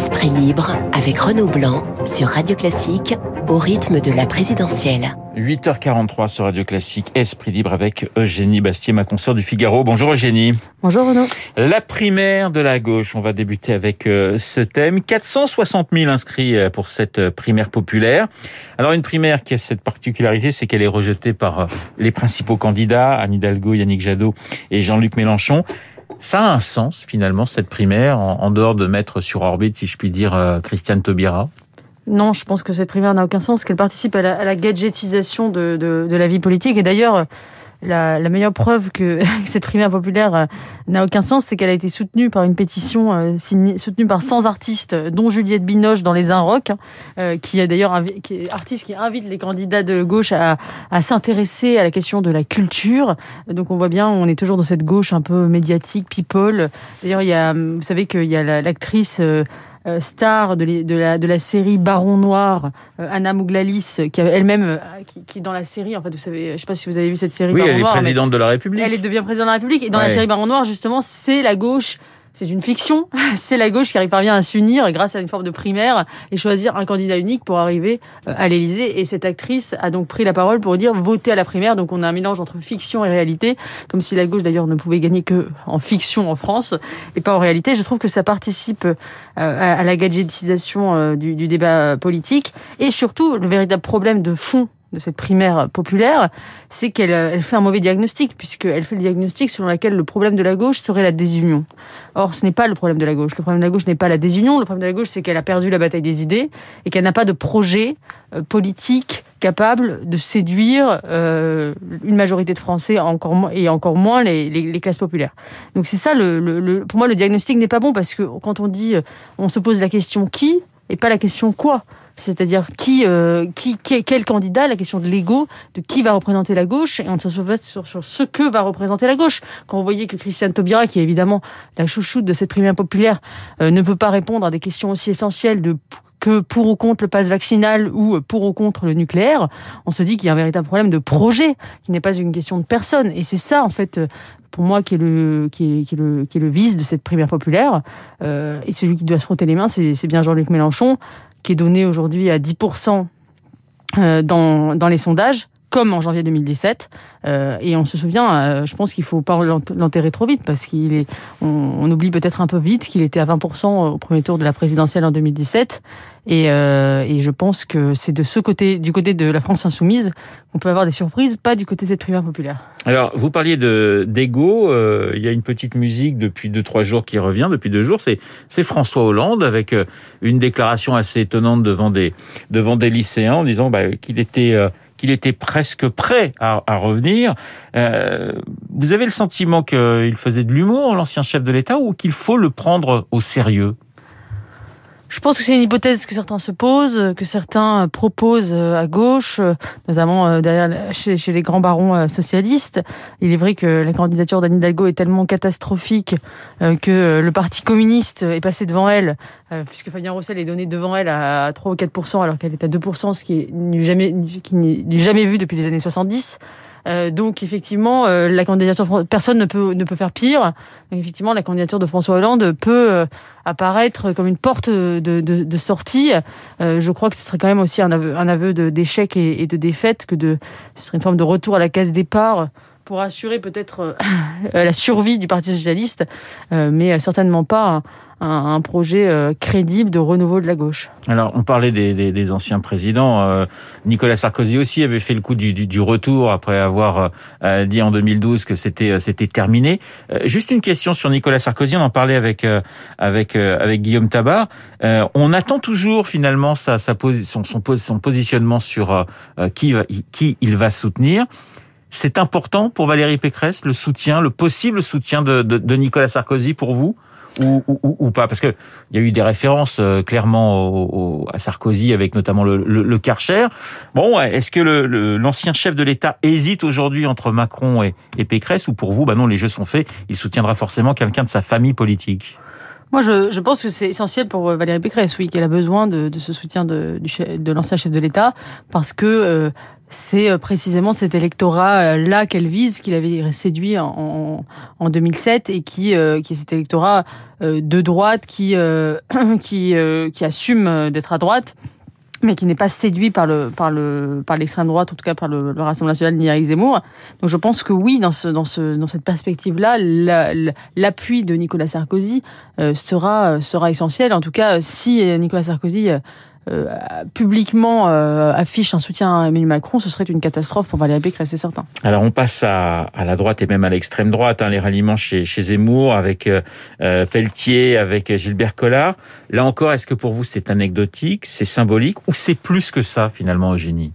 Esprit 0.00 0.30
libre 0.30 0.72
avec 0.94 1.18
Renaud 1.18 1.46
Blanc 1.46 1.82
sur 2.06 2.28
Radio 2.28 2.56
Classique 2.56 3.16
au 3.48 3.58
rythme 3.58 4.00
de 4.00 4.10
la 4.10 4.24
présidentielle. 4.24 5.14
8h43 5.36 6.26
sur 6.26 6.44
Radio 6.46 6.64
Classique, 6.64 7.08
Esprit 7.14 7.52
libre 7.52 7.74
avec 7.74 8.10
Eugénie 8.16 8.62
Bastier, 8.62 8.94
ma 8.94 9.04
consoeur 9.04 9.34
du 9.34 9.42
Figaro. 9.42 9.84
Bonjour 9.84 10.12
Eugénie. 10.12 10.54
Bonjour 10.82 11.06
Renaud. 11.06 11.26
La 11.58 11.82
primaire 11.82 12.50
de 12.50 12.60
la 12.60 12.78
gauche, 12.78 13.14
on 13.14 13.20
va 13.20 13.34
débuter 13.34 13.74
avec 13.74 14.06
euh, 14.06 14.38
ce 14.38 14.60
thème. 14.62 15.02
460 15.02 15.88
000 15.92 16.10
inscrits 16.10 16.56
euh, 16.56 16.70
pour 16.70 16.88
cette 16.88 17.18
euh, 17.18 17.30
primaire 17.30 17.68
populaire. 17.68 18.26
Alors 18.78 18.92
une 18.92 19.02
primaire 19.02 19.42
qui 19.42 19.52
a 19.52 19.58
cette 19.58 19.82
particularité, 19.82 20.50
c'est 20.50 20.66
qu'elle 20.66 20.82
est 20.82 20.86
rejetée 20.86 21.34
par 21.34 21.68
les 21.98 22.10
principaux 22.10 22.56
candidats, 22.56 23.16
Anne 23.16 23.34
Hidalgo, 23.34 23.74
Yannick 23.74 24.00
Jadot 24.00 24.34
et 24.70 24.80
Jean-Luc 24.80 25.16
Mélenchon. 25.16 25.64
Ça 26.20 26.40
a 26.40 26.54
un 26.54 26.60
sens 26.60 27.04
finalement 27.06 27.46
cette 27.46 27.68
primaire, 27.68 28.18
en, 28.18 28.50
dehors 28.50 28.74
de 28.74 28.86
mettre 28.86 29.20
sur 29.20 29.42
orbite, 29.42 29.76
si 29.76 29.86
je 29.86 29.96
puis 29.96 30.10
dire, 30.10 30.60
Christiane 30.62 31.00
Taubira? 31.02 31.48
Non, 32.06 32.32
je 32.32 32.44
pense 32.44 32.62
que 32.62 32.72
cette 32.72 32.88
primaire 32.88 33.14
n'a 33.14 33.24
aucun 33.24 33.40
sens, 33.40 33.64
qu'elle 33.64 33.76
participe 33.76 34.14
à 34.16 34.22
la, 34.22 34.56
gadgetisation 34.56 35.48
de, 35.48 35.78
de, 35.80 36.16
la 36.16 36.28
vie 36.28 36.40
politique. 36.40 36.76
Et 36.76 36.82
d'ailleurs, 36.82 37.26
la, 37.82 38.18
la, 38.18 38.28
meilleure 38.28 38.52
preuve 38.52 38.90
que 38.92 39.20
cette 39.46 39.64
primaire 39.64 39.90
populaire 39.90 40.34
euh, 40.34 40.46
n'a 40.88 41.04
aucun 41.04 41.22
sens, 41.22 41.46
c'est 41.46 41.56
qu'elle 41.56 41.70
a 41.70 41.74
été 41.74 41.88
soutenue 41.88 42.30
par 42.30 42.44
une 42.44 42.54
pétition 42.54 43.12
euh, 43.12 43.38
soutenue 43.38 44.06
par 44.06 44.22
100 44.22 44.46
artistes, 44.46 44.94
dont 44.94 45.30
Juliette 45.30 45.64
Binoche 45.64 46.02
dans 46.02 46.12
Les 46.12 46.30
Inrocks, 46.30 46.72
euh, 47.18 47.36
qui 47.36 47.60
est 47.60 47.66
d'ailleurs 47.66 48.02
qui 48.22 48.48
artiste 48.50 48.86
qui 48.86 48.94
invite 48.94 49.24
les 49.28 49.38
candidats 49.38 49.82
de 49.82 50.02
gauche 50.02 50.32
à, 50.32 50.56
à 50.90 51.02
s'intéresser 51.02 51.78
à 51.78 51.82
la 51.82 51.90
question 51.90 52.22
de 52.22 52.30
la 52.30 52.44
culture. 52.44 53.16
Donc 53.48 53.70
on 53.70 53.76
voit 53.76 53.88
bien, 53.88 54.08
on 54.08 54.26
est 54.26 54.38
toujours 54.38 54.56
dans 54.56 54.62
cette 54.62 54.84
gauche 54.84 55.12
un 55.12 55.20
peu 55.20 55.46
médiatique, 55.46 56.08
people. 56.08 56.68
D'ailleurs, 57.02 57.22
il 57.22 57.28
y 57.28 57.32
a, 57.32 57.52
vous 57.52 57.82
savez 57.82 58.06
qu'il 58.06 58.24
y 58.24 58.36
a 58.36 58.62
l'actrice 58.62 59.18
euh, 59.20 59.44
star 60.00 60.56
de, 60.56 60.82
de, 60.82 60.94
la, 60.94 61.18
de 61.18 61.26
la 61.26 61.38
série 61.38 61.78
Baron 61.78 62.16
Noir, 62.16 62.70
euh, 62.98 63.08
Anna 63.10 63.32
Mouglalis, 63.32 63.96
qui 64.12 64.20
elle-même, 64.20 64.62
euh, 64.62 64.76
qui, 65.06 65.24
qui, 65.24 65.40
dans 65.40 65.52
la 65.52 65.64
série, 65.64 65.96
en 65.96 66.02
fait, 66.02 66.10
vous 66.10 66.18
savez, 66.18 66.52
je 66.52 66.56
sais 66.58 66.66
pas 66.66 66.74
si 66.74 66.88
vous 66.88 66.98
avez 66.98 67.08
vu 67.08 67.16
cette 67.16 67.32
série. 67.32 67.52
Oui, 67.52 67.60
Baron 67.60 67.72
elle 67.72 67.80
est 67.80 68.00
présidente 68.00 68.30
de 68.30 68.36
la 68.36 68.48
République. 68.48 68.82
Elle 68.84 69.00
devient 69.00 69.22
présidente 69.22 69.46
de 69.46 69.50
la 69.50 69.54
République. 69.54 69.82
Et 69.82 69.90
dans 69.90 69.98
la 69.98 70.10
série 70.10 70.26
Baron 70.26 70.46
Noir, 70.46 70.64
justement, 70.64 71.00
c'est 71.00 71.42
la 71.42 71.56
gauche 71.56 71.98
c'est 72.32 72.48
une 72.48 72.62
fiction. 72.62 73.08
C'est 73.34 73.56
la 73.56 73.70
gauche 73.70 73.92
qui 73.92 74.08
parvient 74.08 74.34
à 74.34 74.42
s'unir 74.42 74.90
grâce 74.92 75.16
à 75.16 75.20
une 75.20 75.28
forme 75.28 75.42
de 75.42 75.50
primaire 75.50 76.04
et 76.30 76.36
choisir 76.36 76.76
un 76.76 76.84
candidat 76.84 77.18
unique 77.18 77.44
pour 77.44 77.58
arriver 77.58 78.00
euh, 78.28 78.34
à 78.36 78.48
l'Élysée. 78.48 79.00
Et 79.00 79.04
cette 79.04 79.24
actrice 79.24 79.74
a 79.80 79.90
donc 79.90 80.08
pris 80.08 80.24
la 80.24 80.32
parole 80.32 80.60
pour 80.60 80.76
dire 80.76 80.94
voter 80.94 81.32
à 81.32 81.34
la 81.34 81.44
primaire. 81.44 81.76
Donc 81.76 81.92
on 81.92 82.02
a 82.02 82.08
un 82.08 82.12
mélange 82.12 82.40
entre 82.40 82.58
fiction 82.58 83.04
et 83.04 83.08
réalité, 83.08 83.56
comme 83.88 84.00
si 84.00 84.14
la 84.14 84.26
gauche 84.26 84.42
d'ailleurs 84.42 84.66
ne 84.66 84.74
pouvait 84.74 85.00
gagner 85.00 85.22
que 85.22 85.48
en 85.66 85.78
fiction 85.78 86.30
en 86.30 86.34
France 86.34 86.74
et 87.16 87.20
pas 87.20 87.34
en 87.34 87.38
réalité. 87.38 87.74
Je 87.74 87.82
trouve 87.82 87.98
que 87.98 88.08
ça 88.08 88.22
participe 88.22 88.84
euh, 88.84 88.94
à 89.36 89.82
la 89.82 89.96
gadgetisation 89.96 90.94
euh, 90.94 91.16
du, 91.16 91.34
du 91.34 91.48
débat 91.48 91.96
politique 91.96 92.52
et 92.78 92.90
surtout 92.90 93.36
le 93.36 93.46
véritable 93.46 93.82
problème 93.82 94.22
de 94.22 94.34
fond 94.34 94.68
de 94.92 94.98
cette 94.98 95.16
primaire 95.16 95.68
populaire, 95.70 96.30
c'est 96.68 96.90
qu'elle 96.90 97.10
elle 97.10 97.42
fait 97.42 97.56
un 97.56 97.60
mauvais 97.60 97.80
diagnostic, 97.80 98.36
puisqu'elle 98.36 98.84
fait 98.84 98.96
le 98.96 99.00
diagnostic 99.00 99.48
selon 99.50 99.68
lequel 99.68 99.94
le 99.94 100.04
problème 100.04 100.34
de 100.34 100.42
la 100.42 100.56
gauche 100.56 100.82
serait 100.82 101.02
la 101.02 101.12
désunion. 101.12 101.64
Or, 102.14 102.34
ce 102.34 102.44
n'est 102.44 102.52
pas 102.52 102.66
le 102.66 102.74
problème 102.74 102.98
de 102.98 103.06
la 103.06 103.14
gauche. 103.14 103.32
Le 103.36 103.42
problème 103.42 103.60
de 103.60 103.66
la 103.66 103.70
gauche 103.70 103.86
n'est 103.86 103.94
pas 103.94 104.08
la 104.08 104.18
désunion. 104.18 104.58
Le 104.58 104.64
problème 104.64 104.82
de 104.82 104.86
la 104.86 104.92
gauche, 104.92 105.08
c'est 105.08 105.22
qu'elle 105.22 105.36
a 105.36 105.42
perdu 105.42 105.70
la 105.70 105.78
bataille 105.78 106.02
des 106.02 106.22
idées 106.22 106.50
et 106.84 106.90
qu'elle 106.90 107.04
n'a 107.04 107.12
pas 107.12 107.24
de 107.24 107.32
projet 107.32 107.96
euh, 108.34 108.42
politique 108.42 109.24
capable 109.38 110.08
de 110.08 110.16
séduire 110.16 111.00
euh, 111.06 111.72
une 112.04 112.16
majorité 112.16 112.52
de 112.52 112.58
Français 112.58 112.98
encore 112.98 113.50
et 113.52 113.68
encore 113.68 113.96
moins 113.96 114.22
les, 114.22 114.50
les, 114.50 114.80
classes 114.80 114.98
populaires. 114.98 115.34
Donc 115.74 115.86
c'est 115.86 115.96
ça, 115.96 116.14
le, 116.14 116.40
le, 116.40 116.84
pour 116.84 116.98
moi, 116.98 117.08
le 117.08 117.14
diagnostic 117.14 117.56
n'est 117.56 117.68
pas 117.68 117.80
bon 117.80 117.92
parce 117.92 118.14
que 118.14 118.22
quand 118.40 118.60
on 118.60 118.68
dit, 118.68 118.96
euh, 118.96 119.02
on 119.38 119.48
se 119.48 119.58
pose 119.58 119.80
la 119.80 119.88
question 119.88 120.26
qui 120.26 120.60
et 120.90 120.96
pas 120.96 121.08
la 121.08 121.18
question 121.18 121.52
quoi 121.52 121.84
c'est-à-dire 122.20 122.68
qui, 122.76 123.04
euh, 123.06 123.46
qui, 123.54 123.76
quel 123.78 124.24
candidat, 124.24 124.68
la 124.68 124.76
question 124.76 125.00
de 125.00 125.08
l'ego, 125.08 125.48
de 125.74 125.80
qui 125.80 126.02
va 126.02 126.12
représenter 126.12 126.54
la 126.54 126.66
gauche, 126.66 127.00
et 127.00 127.08
on 127.08 127.18
se 127.18 127.40
pose 127.40 127.60
sur, 127.60 128.04
ce 128.04 128.22
que 128.22 128.48
va 128.48 128.60
représenter 128.60 129.06
la 129.06 129.16
gauche. 129.16 129.40
Quand 129.66 129.78
vous 129.78 129.84
voyez 129.84 130.06
que 130.06 130.16
Christiane 130.16 130.52
Taubira, 130.52 130.86
qui 130.86 131.00
est 131.00 131.02
évidemment 131.02 131.40
la 131.78 131.86
chouchoute 131.86 132.24
de 132.24 132.32
cette 132.32 132.50
primaire 132.50 132.74
populaire, 132.74 133.20
euh, 133.60 133.70
ne 133.70 133.82
peut 133.82 133.96
pas 133.96 134.10
répondre 134.10 134.46
à 134.46 134.50
des 134.50 134.60
questions 134.60 134.90
aussi 134.90 135.10
essentielles 135.10 135.62
que 136.20 136.40
pour 136.40 136.66
ou 136.66 136.76
contre 136.76 137.04
le 137.04 137.08
passe 137.08 137.28
vaccinal 137.28 137.88
ou 137.88 138.20
pour 138.20 138.42
ou 138.42 138.52
contre 138.52 138.84
le 138.84 138.92
nucléaire, 138.92 139.48
on 139.86 139.90
se 139.90 140.02
dit 140.02 140.18
qu'il 140.18 140.26
y 140.26 140.28
a 140.28 140.34
un 140.34 140.36
véritable 140.36 140.66
problème 140.66 140.90
de 140.90 140.98
projet, 140.98 141.56
qui 141.82 141.92
n'est 141.92 142.00
pas 142.00 142.14
une 142.14 142.32
question 142.32 142.58
de 142.58 142.64
personne. 142.64 143.10
Et 143.12 143.22
c'est 143.22 143.38
ça, 143.38 143.64
en 143.64 143.70
fait, 143.70 143.98
pour 144.50 144.64
moi, 144.64 144.82
qui 144.82 144.94
est 144.94 144.98
le, 144.98 145.48
qui 145.50 145.86
est, 145.90 145.96
le, 145.96 146.24
qui 146.24 146.38
est 146.38 146.40
le 146.40 146.48
vice 146.48 146.76
de 146.76 146.82
cette 146.82 147.02
primaire 147.02 147.28
populaire. 147.28 147.82
Euh, 148.22 148.60
et 148.66 148.72
celui 148.72 148.96
qui 148.96 149.04
doit 149.04 149.18
se 149.18 149.24
frotter 149.24 149.46
les 149.46 149.54
mains, 149.54 149.68
c'est 149.68 150.06
bien 150.06 150.22
Jean-Luc 150.22 150.50
Mélenchon, 150.50 150.98
qui 151.42 151.52
est 151.52 151.56
donné 151.56 151.86
aujourd'hui 151.86 152.30
à 152.30 152.38
10% 152.38 153.06
euh, 153.98 154.22
dans, 154.22 154.74
dans 154.74 154.88
les 154.88 154.98
sondages, 154.98 155.48
comme 155.70 155.94
en 155.94 156.00
janvier 156.00 156.22
2017. 156.22 156.90
Euh, 157.26 157.56
et 157.60 157.76
on 157.76 157.84
se 157.84 157.96
souvient, 157.96 158.34
euh, 158.34 158.66
je 158.66 158.76
pense 158.76 158.92
qu'il 158.92 159.04
faut 159.04 159.22
pas 159.22 159.38
l'enterrer 159.44 160.10
trop 160.10 160.26
vite 160.26 160.42
parce 160.44 160.66
qu'il 160.66 160.92
est, 160.92 161.06
on, 161.40 161.90
oublie 161.90 162.10
peut-être 162.10 162.40
un 162.40 162.46
peu 162.46 162.58
vite 162.58 162.82
qu'il 162.82 163.02
était 163.02 163.20
à 163.20 163.24
20% 163.24 163.92
au 163.92 163.98
premier 163.98 164.22
tour 164.22 164.38
de 164.38 164.44
la 164.44 164.52
présidentielle 164.52 165.04
en 165.04 165.10
2017. 165.10 165.82
Et, 166.26 166.50
euh, 166.50 167.02
et 167.02 167.20
je 167.20 167.30
pense 167.30 167.64
que 167.64 167.94
c'est 167.94 168.12
de 168.12 168.22
ce 168.22 168.40
côté, 168.40 168.78
du 168.78 168.92
côté 168.92 169.14
de 169.14 169.30
la 169.30 169.40
France 169.40 169.64
insoumise, 169.64 170.12
qu'on 170.52 170.58
peut 170.58 170.68
avoir 170.68 170.84
des 170.84 170.92
surprises, 170.92 171.36
pas 171.36 171.56
du 171.56 171.64
côté 171.64 171.86
de 171.86 171.90
cette 171.90 172.00
primaire 172.00 172.22
populaire. 172.22 172.58
Alors, 172.84 173.12
vous 173.14 173.30
parliez 173.30 173.56
de 173.56 174.04
d'ego. 174.08 174.70
Euh, 174.70 175.12
il 175.14 175.22
y 175.22 175.28
a 175.28 175.32
une 175.32 175.42
petite 175.42 175.74
musique 175.74 176.18
depuis 176.18 176.48
deux 176.48 176.62
trois 176.62 176.82
jours 176.82 177.04
qui 177.04 177.18
revient. 177.18 177.48
Depuis 177.50 177.70
deux 177.70 177.84
jours, 177.84 178.00
c'est 178.00 178.18
c'est 178.48 178.62
François 178.62 179.02
Hollande 179.04 179.44
avec 179.44 179.72
euh, 179.72 179.84
une 180.22 180.38
déclaration 180.38 180.96
assez 180.96 181.20
étonnante 181.20 181.62
devant 181.62 181.90
des 181.90 182.14
devant 182.50 182.76
des 182.76 182.90
lycéens 182.90 183.34
en 183.34 183.44
disant 183.44 183.70
bah, 183.70 183.90
qu'il 184.00 184.18
était 184.18 184.52
euh, 184.54 184.68
qu'il 185.00 185.10
était 185.10 185.32
presque 185.32 185.88
prêt 185.88 186.32
à, 186.40 186.60
revenir. 186.76 187.34
Euh, 187.74 188.32
vous 188.68 188.92
avez 188.92 189.06
le 189.06 189.10
sentiment 189.10 189.62
qu'il 189.62 190.14
faisait 190.18 190.44
de 190.44 190.52
l'humour, 190.52 190.94
l'ancien 190.94 191.22
chef 191.22 191.42
de 191.42 191.50
l'État, 191.50 191.78
ou 191.78 191.94
qu'il 191.94 192.12
faut 192.12 192.36
le 192.36 192.50
prendre 192.50 193.08
au 193.10 193.20
sérieux? 193.20 193.76
Je 195.10 195.18
pense 195.18 195.36
que 195.36 195.42
c'est 195.42 195.56
une 195.56 195.62
hypothèse 195.62 196.06
que 196.06 196.14
certains 196.14 196.38
se 196.38 196.52
posent, 196.52 197.14
que 197.16 197.24
certains 197.24 197.88
proposent 197.88 198.52
euh, 198.52 198.80
à 198.80 198.86
gauche, 198.86 199.40
euh, 199.40 199.54
notamment 199.88 200.28
euh, 200.28 200.40
derrière 200.40 200.94
chez, 200.94 201.16
les 201.32 201.42
grands 201.42 201.60
barons 201.60 202.08
socialistes. 202.08 202.80
Il 203.20 203.32
est 203.32 203.36
vrai 203.36 203.56
que 203.56 203.82
la 203.82 203.92
candidature 203.92 204.40
d'Anne 204.40 204.58
Hidalgo 204.58 204.86
est 204.86 204.92
tellement 204.92 205.26
catastrophique 205.26 206.14
que 206.60 207.20
le 207.20 207.32
Parti 207.32 207.62
communiste 207.62 208.22
est 208.22 208.40
passé 208.40 208.66
devant 208.66 208.88
elle, 208.88 209.16
puisque 209.66 209.90
Fabien 209.90 210.12
Roussel 210.12 210.38
est 210.38 210.44
donné 210.44 210.66
devant 210.66 210.94
elle 210.94 211.08
à 211.08 211.52
3 211.52 211.72
ou 211.72 211.74
4% 211.74 212.22
alors 212.22 212.38
qu'elle 212.38 212.52
est 212.52 212.64
à 212.64 212.68
2% 212.68 213.12
ce 213.12 213.24
qui 213.24 213.48
n'est 213.52 213.82
jamais, 213.82 214.14
qui 214.42 214.54
n'est 214.54 214.98
jamais 214.98 215.24
vu 215.24 215.38
depuis 215.38 215.56
les 215.56 215.66
années 215.66 215.80
70. 215.80 216.38
Euh, 216.86 217.10
donc 217.10 217.42
effectivement, 217.42 218.06
euh, 218.06 218.28
la 218.28 218.44
candidature 218.44 219.06
personne 219.08 219.38
ne 219.38 219.44
peut 219.44 219.74
ne 219.74 219.84
peut 219.84 219.96
faire 219.96 220.12
pire. 220.12 220.52
Effectivement, 220.92 221.32
la 221.32 221.42
candidature 221.42 221.78
de 221.78 221.86
François 221.86 222.16
Hollande 222.16 222.52
peut 222.52 222.90
euh, 222.90 223.06
apparaître 223.44 224.12
comme 224.12 224.26
une 224.26 224.36
porte 224.36 224.68
de, 224.68 225.00
de, 225.00 225.20
de 225.20 225.56
sortie. 225.56 226.12
je 226.60 226.90
crois 226.90 227.10
que 227.10 227.16
ce 227.16 227.22
serait 227.22 227.38
quand 227.38 227.48
même 227.48 227.60
aussi 227.60 227.82
un 227.82 227.90
aveu, 227.90 228.16
un 228.16 228.28
aveu 228.28 228.52
d'échec 228.52 229.16
et, 229.16 229.42
et, 229.42 229.46
de 229.46 229.56
défaite 229.56 230.06
que 230.06 230.14
de 230.14 230.38
ce 230.74 230.84
serait 230.84 230.98
une 230.98 231.02
forme 231.02 231.16
de 231.16 231.22
retour 231.22 231.56
à 231.56 231.58
la 231.58 231.68
case 231.68 231.92
départ 231.92 232.48
pour 232.90 233.00
assurer 233.00 233.38
peut-être 233.38 233.96
la 234.52 234.72
survie 234.72 235.16
du 235.16 235.28
Parti 235.28 235.54
socialiste, 235.54 236.04
mais 236.50 236.98
certainement 236.98 237.44
pas 237.44 237.84
un, 238.20 238.60
projet 238.60 239.08
euh, 239.08 239.32
crédible 239.38 239.90
de 239.90 239.98
renouveau 239.98 240.40
de 240.40 240.46
la 240.46 240.54
gauche. 240.54 240.90
Alors, 241.08 241.32
on 241.34 241.42
parlait 241.42 241.72
des, 241.72 241.94
des, 241.94 242.12
des 242.12 242.32
anciens 242.32 242.60
présidents. 242.60 243.22
Euh, 243.22 243.46
Nicolas 243.86 244.16
Sarkozy 244.16 244.58
aussi 244.58 244.82
avait 244.82 245.00
fait 245.00 245.14
le 245.14 245.22
coup 245.22 245.34
du, 245.34 245.54
du, 245.54 245.66
du 245.66 245.80
retour 245.80 246.30
après 246.30 246.58
avoir 246.58 247.10
euh, 247.42 247.64
dit 247.64 247.80
en 247.80 247.90
2012 247.90 248.44
que 248.44 248.54
c'était 248.54 248.98
c'était 248.98 249.26
terminé. 249.26 249.80
juste 250.24 250.50
une 250.50 250.60
question 250.60 250.92
sur 250.92 251.08
Nicolas 251.08 251.38
Sarkozy. 251.38 251.76
On 251.76 251.80
en 251.80 251.90
parlait 251.90 252.16
avec 252.16 252.46
avec 252.98 253.36
avec 253.36 253.82
Guillaume 253.82 254.08
Tabar. 254.08 254.48
on 254.82 255.32
attend 255.32 255.58
toujours 255.58 256.06
finalement 256.06 256.54
sa, 256.54 256.78
sa 256.78 256.94
son, 257.22 257.44
son, 257.44 257.62
son 257.76 257.98
positionnement 257.98 258.60
sur 258.60 259.06
qui 259.54 259.74
qui 260.12 260.36
il 260.40 260.56
va 260.56 260.70
soutenir. 260.70 261.24
C'est 261.90 262.18
important 262.18 262.70
pour 262.70 262.86
Valérie 262.86 263.18
Pécresse 263.18 263.64
le 263.64 263.72
soutien, 263.72 264.20
le 264.20 264.30
possible 264.30 264.82
soutien 264.82 265.22
de, 265.22 265.76
Nicolas 265.76 266.08
Sarkozy 266.08 266.54
pour 266.54 266.74
vous 266.74 266.96
ou, 267.38 268.10
pas? 268.10 268.26
Parce 268.26 268.40
que 268.40 268.54
il 268.90 268.96
y 268.96 269.02
a 269.02 269.06
eu 269.06 269.12
des 269.12 269.22
références 269.22 269.78
euh, 269.78 270.02
clairement 270.02 271.24
à 271.32 271.38
Sarkozy 271.38 271.92
avec 271.92 272.14
notamment 272.14 272.42
le, 272.42 272.56
le, 272.56 272.98
Karcher. 272.98 273.46
Bon, 273.94 274.20
est-ce 274.20 274.50
que 274.50 274.60
l'ancien 274.60 275.52
chef 275.52 275.76
de 275.76 275.82
l'État 275.84 276.18
hésite 276.22 276.64
aujourd'hui 276.64 277.06
entre 277.06 277.30
Macron 277.30 277.82
et, 277.82 278.24
Pécresse 278.24 278.68
ou 278.68 278.74
pour 278.74 278.92
vous, 278.92 279.04
bah 279.04 279.14
non, 279.14 279.26
les 279.26 279.36
jeux 279.36 279.48
sont 279.48 279.64
faits, 279.64 279.88
il 280.08 280.16
soutiendra 280.16 280.54
forcément 280.54 280.92
quelqu'un 280.92 281.24
de 281.24 281.28
sa 281.28 281.40
famille 281.40 281.72
politique? 281.72 282.38
Moi, 282.92 283.02
je, 283.02 283.40
pense 283.40 283.62
que 283.62 283.68
c'est 283.68 283.88
essentiel 283.88 284.26
pour 284.26 284.50
euh, 284.50 284.56
Valérie 284.56 284.80
Pécresse, 284.80 285.16
oui, 285.18 285.28
qu'elle 285.28 285.44
a 285.44 285.48
besoin 285.48 285.86
de, 285.86 286.10
ce 286.18 286.32
soutien 286.32 286.64
de, 286.64 287.00
de 287.00 287.52
l'ancien 287.52 287.76
chef 287.76 287.92
de 287.92 288.00
l'État, 288.00 288.34
parce 288.72 288.92
que 288.92 289.06
euh, 289.06 289.50
c'est 289.90 290.38
précisément 290.38 290.92
cet 290.92 291.14
électorat-là 291.14 292.26
qu'elle 292.26 292.46
vise, 292.46 292.80
qu'il 292.80 292.94
avait 292.94 293.30
séduit 293.32 293.78
en, 293.78 294.44
en, 294.78 294.90
2007 294.90 295.50
et 295.50 295.62
qui, 295.62 295.92
qui 296.22 296.32
est 296.32 296.34
cet 296.34 296.52
électorat 296.52 297.04
de 297.40 297.80
droite 297.80 298.24
qui, 298.26 298.54
qui, 299.40 299.74
qui 300.12 300.24
assume 300.24 300.90
d'être 300.90 301.12
à 301.12 301.18
droite 301.18 301.54
mais 302.22 302.34
qui 302.34 302.46
n'est 302.46 302.54
pas 302.54 302.68
séduit 302.68 303.10
par 303.10 303.26
le 303.26 303.50
par 303.54 303.70
le 303.70 304.22
par 304.26 304.36
l'extrême 304.36 304.66
droite, 304.66 304.92
en 304.92 304.96
tout 304.96 305.04
cas 305.04 305.14
par 305.14 305.28
le, 305.28 305.52
Rassemblement 305.52 305.90
national 305.90 306.16
ni 306.16 306.26
Eric 306.26 306.44
Zemmour. 306.44 306.80
Donc 307.20 307.30
je 307.30 307.36
pense 307.36 307.62
que 307.62 307.72
oui, 307.72 307.98
dans 307.98 308.12
ce 308.12 308.28
dans 308.28 308.44
ce 308.44 308.76
dans 308.76 308.86
cette 308.86 309.04
perspective-là, 309.04 309.78
l'appui 310.76 311.24
de 311.24 311.34
Nicolas 311.34 311.66
Sarkozy 311.66 312.22
euh, 312.58 312.74
sera 312.74 313.40
sera 313.40 313.70
essentiel. 313.70 314.12
En 314.12 314.20
tout 314.20 314.30
cas, 314.30 314.60
si 314.60 315.02
Nicolas 315.18 315.44
Sarkozy 315.44 315.88
euh, 316.48 316.66
euh, 316.68 317.04
publiquement 317.12 317.88
euh, 317.88 318.32
affiche 318.34 318.72
un 318.72 318.78
soutien 318.78 319.14
à 319.14 319.28
Emmanuel 319.28 319.46
Macron, 319.46 319.78
ce 319.78 319.90
serait 319.90 320.04
une 320.04 320.20
catastrophe 320.20 320.68
pour 320.68 320.78
Valérie 320.78 321.00
Pécresse, 321.00 321.28
c'est 321.28 321.36
certain. 321.36 321.66
Alors 321.84 322.02
on 322.02 322.10
passe 322.10 322.42
à, 322.42 322.80
à, 322.94 323.04
la 323.04 323.14
droite 323.16 323.42
et 323.42 323.46
même 323.46 323.62
à 323.62 323.68
l'extrême 323.68 324.10
droite, 324.10 324.40
hein, 324.40 324.48
les 324.48 324.58
ralliements 324.58 324.96
chez, 324.96 325.26
chez 325.26 325.42
Zemmour, 325.42 325.92
avec 325.92 326.26
euh, 326.26 326.40
Pelletier, 327.06 327.76
avec 327.76 328.16
Gilbert 328.16 328.54
Collard. 328.54 328.94
Là 329.28 329.44
encore, 329.44 329.72
est-ce 329.72 329.86
que 329.86 329.92
pour 329.92 330.12
vous 330.12 330.24
c'est 330.24 330.48
anecdotique, 330.48 331.26
c'est 331.26 331.44
symbolique 331.44 331.98
ou 332.08 332.14
c'est 332.14 332.34
plus 332.34 332.70
que 332.70 332.80
ça 332.80 333.10
finalement, 333.10 333.52
Eugénie? 333.52 333.92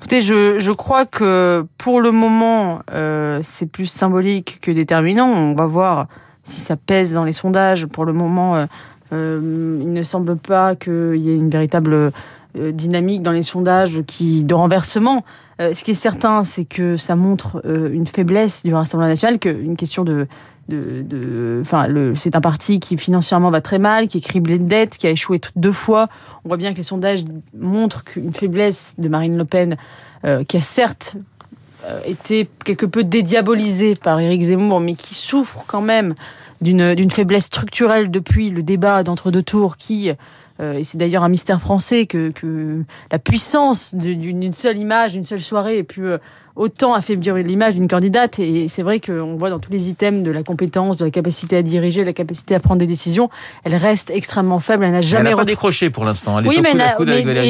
Écoutez, 0.00 0.22
je, 0.22 0.58
je 0.58 0.72
crois 0.72 1.06
que 1.06 1.64
pour 1.78 2.00
le 2.00 2.10
moment, 2.10 2.80
euh, 2.92 3.38
c'est 3.42 3.66
plus 3.66 3.86
symbolique 3.86 4.58
que 4.60 4.72
déterminant. 4.72 5.28
On 5.28 5.54
va 5.54 5.66
voir 5.66 6.08
si 6.42 6.60
ça 6.60 6.76
pèse 6.76 7.14
dans 7.14 7.24
les 7.24 7.32
sondages. 7.32 7.86
Pour 7.86 8.04
le 8.04 8.12
moment, 8.12 8.66
euh, 9.14 9.78
il 9.80 9.92
ne 9.92 10.02
semble 10.02 10.36
pas 10.36 10.74
qu'il 10.74 11.16
y 11.16 11.30
ait 11.30 11.36
une 11.36 11.50
véritable 11.50 11.94
euh, 11.94 12.72
dynamique 12.72 13.22
dans 13.22 13.32
les 13.32 13.42
sondages 13.42 14.02
qui 14.06 14.44
de 14.44 14.54
renversement. 14.54 15.24
Euh, 15.60 15.72
ce 15.72 15.84
qui 15.84 15.92
est 15.92 15.94
certain, 15.94 16.42
c'est 16.44 16.64
que 16.64 16.96
ça 16.96 17.16
montre 17.16 17.62
une 17.64 18.06
faiblesse 18.06 18.62
du 18.64 18.74
Rassemblement 18.74 19.08
national, 19.08 19.38
qu'une 19.38 19.76
question 19.76 20.04
de 20.04 20.26
c'est 22.14 22.36
un 22.36 22.40
parti 22.40 22.80
qui 22.80 22.96
financièrement 22.96 23.50
va 23.50 23.60
très 23.60 23.78
mal, 23.78 24.08
qui 24.08 24.16
est 24.16 24.22
criblé 24.22 24.58
de 24.58 24.64
dettes, 24.64 24.96
qui 24.96 25.06
a 25.06 25.10
échoué 25.10 25.38
deux 25.56 25.72
fois. 25.72 26.08
On 26.44 26.48
voit 26.48 26.56
bien 26.56 26.72
que 26.72 26.78
les 26.78 26.82
sondages 26.82 27.22
montrent 27.54 28.02
qu'une 28.02 28.32
faiblesse 28.32 28.94
de 28.96 29.08
Marine 29.08 29.36
Le 29.36 29.44
Pen, 29.44 29.76
qui 30.48 30.56
a 30.56 30.60
certes 30.62 31.16
été 32.06 32.48
quelque 32.64 32.86
peu 32.86 33.04
dédiabolisée 33.04 33.94
par 33.94 34.18
Éric 34.20 34.40
Zemmour, 34.40 34.80
mais 34.80 34.94
qui 34.94 35.14
souffre 35.14 35.64
quand 35.66 35.82
même 35.82 36.14
d'une 36.60 37.10
faiblesse 37.10 37.44
structurelle 37.44 38.10
depuis 38.10 38.50
le 38.50 38.62
débat 38.62 39.02
d'entre-deux 39.02 39.42
tours 39.42 39.76
qui 39.76 40.10
euh, 40.60 40.74
et 40.74 40.84
c'est 40.84 40.98
d'ailleurs 40.98 41.24
un 41.24 41.28
mystère 41.28 41.60
français 41.60 42.06
que, 42.06 42.30
que 42.30 42.82
la 43.10 43.18
puissance 43.18 43.94
d'une 43.94 44.52
seule 44.52 44.78
image, 44.78 45.12
d'une 45.12 45.24
seule 45.24 45.40
soirée 45.40 45.78
ait 45.78 45.82
pu 45.82 46.06
euh, 46.06 46.18
autant 46.56 46.94
affaiblir 46.94 47.34
l'image 47.34 47.74
d'une 47.74 47.88
candidate. 47.88 48.38
Et 48.38 48.68
c'est 48.68 48.82
vrai 48.82 49.00
qu'on 49.00 49.34
voit 49.34 49.50
dans 49.50 49.58
tous 49.58 49.72
les 49.72 49.88
items 49.88 50.22
de 50.22 50.30
la 50.30 50.42
compétence, 50.42 50.96
de 50.96 51.04
la 51.04 51.10
capacité 51.10 51.56
à 51.56 51.62
diriger, 51.62 52.02
de 52.02 52.06
la 52.06 52.12
capacité 52.12 52.54
à 52.54 52.60
prendre 52.60 52.78
des 52.78 52.86
décisions, 52.86 53.30
elle 53.64 53.74
reste 53.74 54.10
extrêmement 54.10 54.60
faible. 54.60 54.84
Elle 54.84 54.92
n'a 54.92 55.00
jamais. 55.00 55.30
Elle 55.30 55.34
n'a 55.34 55.36
pas 55.36 55.44
décroché 55.44 55.90
pour 55.90 56.04
l'instant. 56.04 56.40
oui, 56.44 56.60
mais, 56.62 56.72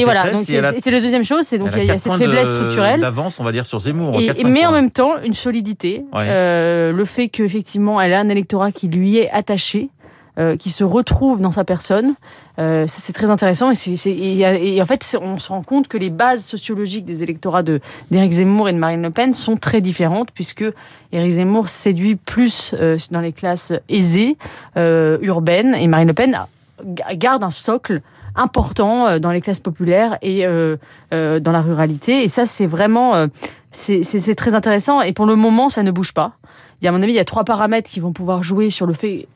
voilà. 0.05 0.31
c'est 0.37 0.91
la 0.91 1.01
deuxième 1.01 1.25
chose, 1.25 1.43
c'est 1.43 1.59
donc 1.59 1.71
il 1.77 1.85
y 1.85 1.91
a, 1.91 1.99
cette 1.99 2.15
faiblesse 2.15 2.49
structurelle. 2.49 3.01
D'avance, 3.01 3.39
on 3.39 3.45
va 3.45 3.53
dire 3.53 3.67
sur 3.67 3.81
Zemmour. 3.81 4.19
mais 4.47 4.67
en 4.67 4.73
même 4.73 4.91
temps, 4.91 5.12
une 5.25 5.35
solidité. 5.35 6.05
Euh, 6.15 6.93
le 6.93 7.05
fait 7.05 7.29
qu'effectivement, 7.29 8.01
elle 8.01 8.15
a 8.15 8.21
un 8.21 8.29
électorat 8.29 8.73
qui 8.73 8.89
lui 8.89 9.19
est 9.19 9.31
attaché. 9.31 9.91
Euh, 10.36 10.56
qui 10.56 10.70
se 10.70 10.82
retrouve 10.82 11.40
dans 11.40 11.52
sa 11.52 11.62
personne. 11.62 12.14
Euh, 12.58 12.86
c'est 12.88 13.12
très 13.12 13.31
intéressant 13.31 13.70
et, 13.70 14.40
et, 14.40 14.82
en 14.82 14.84
fait 14.84 15.16
on 15.22 15.38
se 15.38 15.48
rend 15.48 15.62
compte 15.62 15.86
que 15.86 15.96
les 15.96 16.10
bases 16.10 16.44
sociologiques 16.44 17.04
des 17.04 17.22
électorats 17.22 17.62
de 17.62 17.81
d'Éric 18.10 18.32
Zemmour 18.32 18.69
et 18.69 18.72
de 18.72 18.78
Marine 18.78 19.00
Le 19.00 19.10
Pen 19.10 19.32
sont 19.32 19.56
très 19.56 19.81
différentes 19.81 20.32
puisque 20.32 20.64
Éric 21.12 21.31
Zemmour 21.31 21.69
séduit 21.69 22.16
plus 22.16 22.75
euh, 22.75 22.98
dans 23.12 23.20
les 23.20 23.31
classes 23.31 23.72
aisées, 23.88 24.36
euh, 24.76 25.19
urbaines 25.22 25.72
et 25.72 25.86
Marine 25.86 26.08
Le 26.08 26.14
Pen 26.14 26.36
garde 27.14 27.44
un 27.44 27.50
socle 27.50 28.00
important 28.34 29.20
dans 29.20 29.31
les 29.31 29.40
classes 29.40 29.60
populaires 29.60 30.19
et 30.20 30.44
dans 31.12 31.52
la 31.52 31.60
ruralité 31.60 32.25
et 32.25 32.28
ça 32.28 32.44
c'est 32.44 32.66
vraiment 32.66 33.28
c'est 33.70 34.34
très 34.34 34.56
intéressant 34.56 35.00
et 35.00 35.12
pour 35.12 35.26
le 35.26 35.36
moment 35.36 35.69
ça 35.69 35.84
ne 35.84 35.92
bouge 35.92 36.12
pas. 36.12 36.32
Il 36.81 36.86
y 36.86 36.88
a, 36.88 36.90
à 36.90 36.92
mon 36.92 37.02
avis, 37.02 37.12
il 37.12 37.16
y 37.16 37.20
a 37.20 37.25
trois 37.25 37.44
paramètres 37.44 37.88
qui 37.88 38.00
vont 38.00 38.12
pouvoir 38.12 38.42
jouer 38.42 38.69
sur 38.69 38.84
le 38.84 38.94
fait 38.94 39.28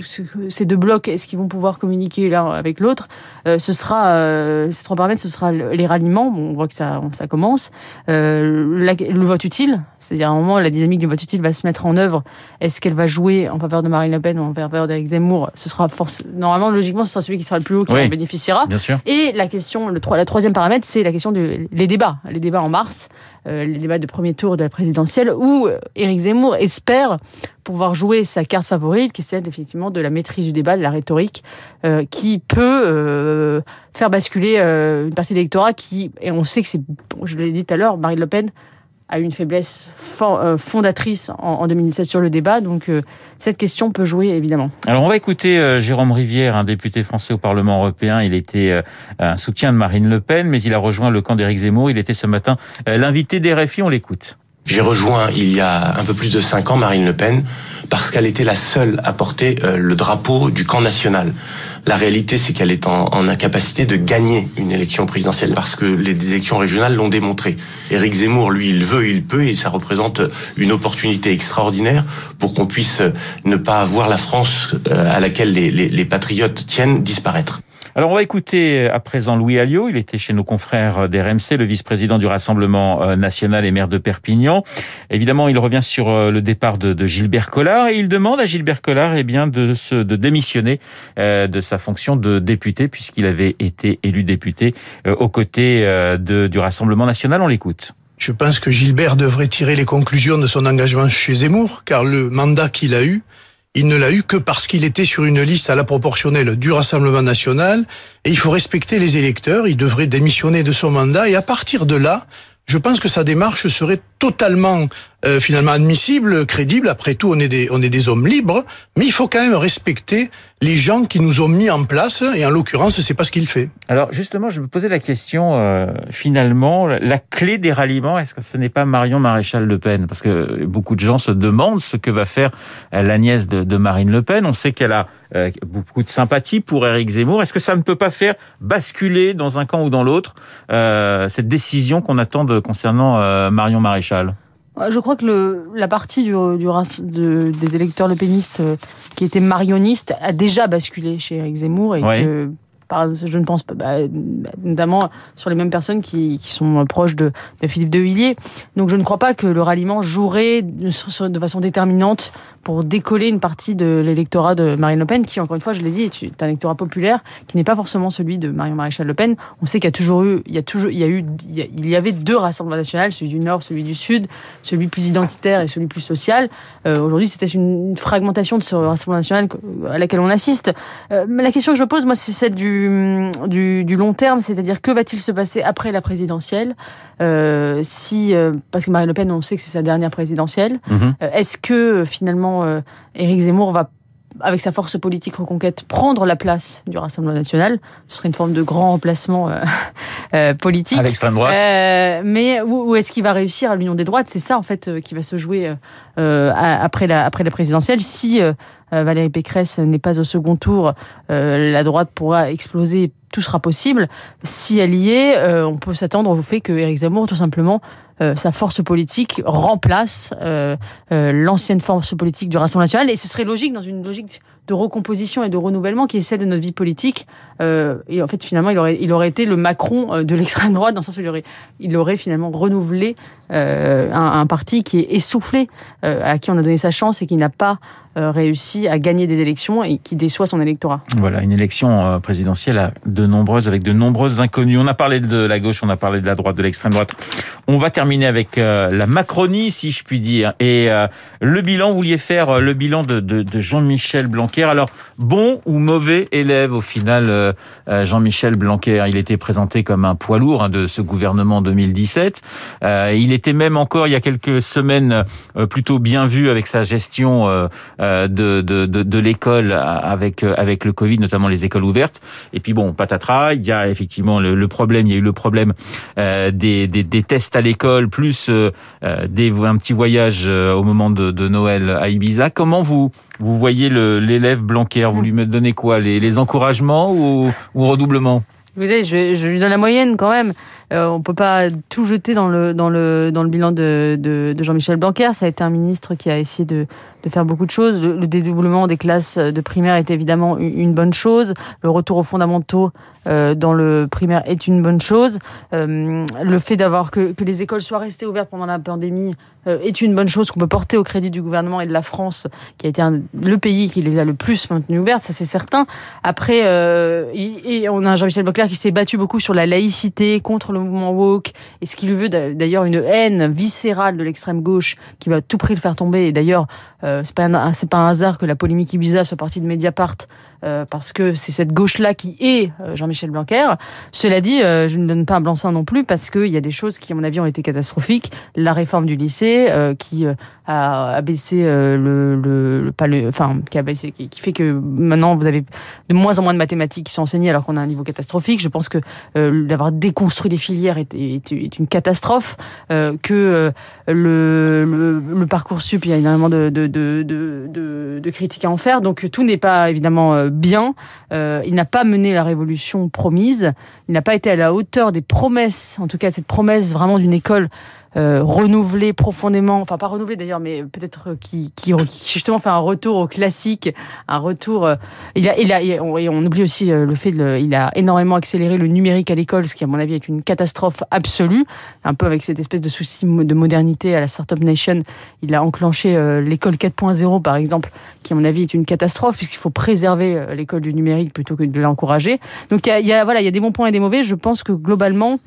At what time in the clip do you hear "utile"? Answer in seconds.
9.44-9.82, 11.22-11.40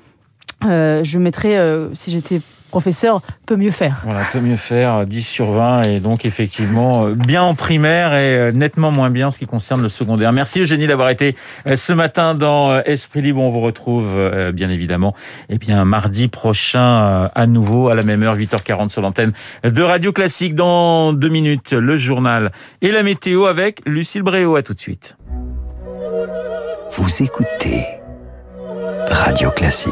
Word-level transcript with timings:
euh, 0.65 1.03
je 1.03 1.17
mettrais, 1.17 1.57
euh, 1.57 1.93
si 1.93 2.11
j'étais 2.11 2.41
professeur, 2.69 3.21
peut 3.45 3.57
mieux 3.57 3.71
faire. 3.71 4.01
Voilà, 4.05 4.21
peut 4.31 4.39
mieux 4.39 4.55
faire, 4.55 5.05
10 5.05 5.27
sur 5.27 5.51
20, 5.51 5.83
et 5.83 5.99
donc 5.99 6.23
effectivement, 6.23 7.07
euh, 7.07 7.13
bien 7.13 7.43
en 7.43 7.53
primaire 7.53 8.13
et 8.13 8.53
nettement 8.53 8.91
moins 8.91 9.09
bien 9.09 9.27
en 9.27 9.31
ce 9.31 9.39
qui 9.39 9.45
concerne 9.45 9.81
le 9.81 9.89
secondaire. 9.89 10.31
Merci 10.31 10.61
Eugénie 10.61 10.87
d'avoir 10.87 11.09
été 11.09 11.35
ce 11.75 11.91
matin 11.91 12.33
dans 12.33 12.79
Esprit 12.83 13.21
Libre. 13.21 13.41
On 13.41 13.49
vous 13.49 13.59
retrouve 13.59 14.51
bien 14.53 14.69
évidemment 14.69 15.13
et 15.49 15.55
eh 15.55 15.57
bien 15.57 15.83
mardi 15.83 16.29
prochain 16.29 17.29
à 17.35 17.45
nouveau 17.45 17.89
à 17.89 17.95
la 17.95 18.03
même 18.03 18.23
heure, 18.23 18.37
8h40 18.37 18.87
sur 18.87 19.01
l'antenne 19.01 19.33
de 19.65 19.81
Radio 19.81 20.13
Classique. 20.13 20.55
Dans 20.55 21.11
deux 21.11 21.27
minutes, 21.27 21.73
le 21.73 21.97
journal 21.97 22.53
et 22.81 22.91
la 22.91 23.03
météo 23.03 23.47
avec 23.47 23.81
Lucille 23.85 24.23
Bréau. 24.23 24.55
À 24.55 24.63
tout 24.63 24.73
de 24.73 24.79
suite. 24.79 25.17
Vous 26.91 27.23
écoutez 27.23 27.85
Radio 29.09 29.51
Classique. 29.51 29.91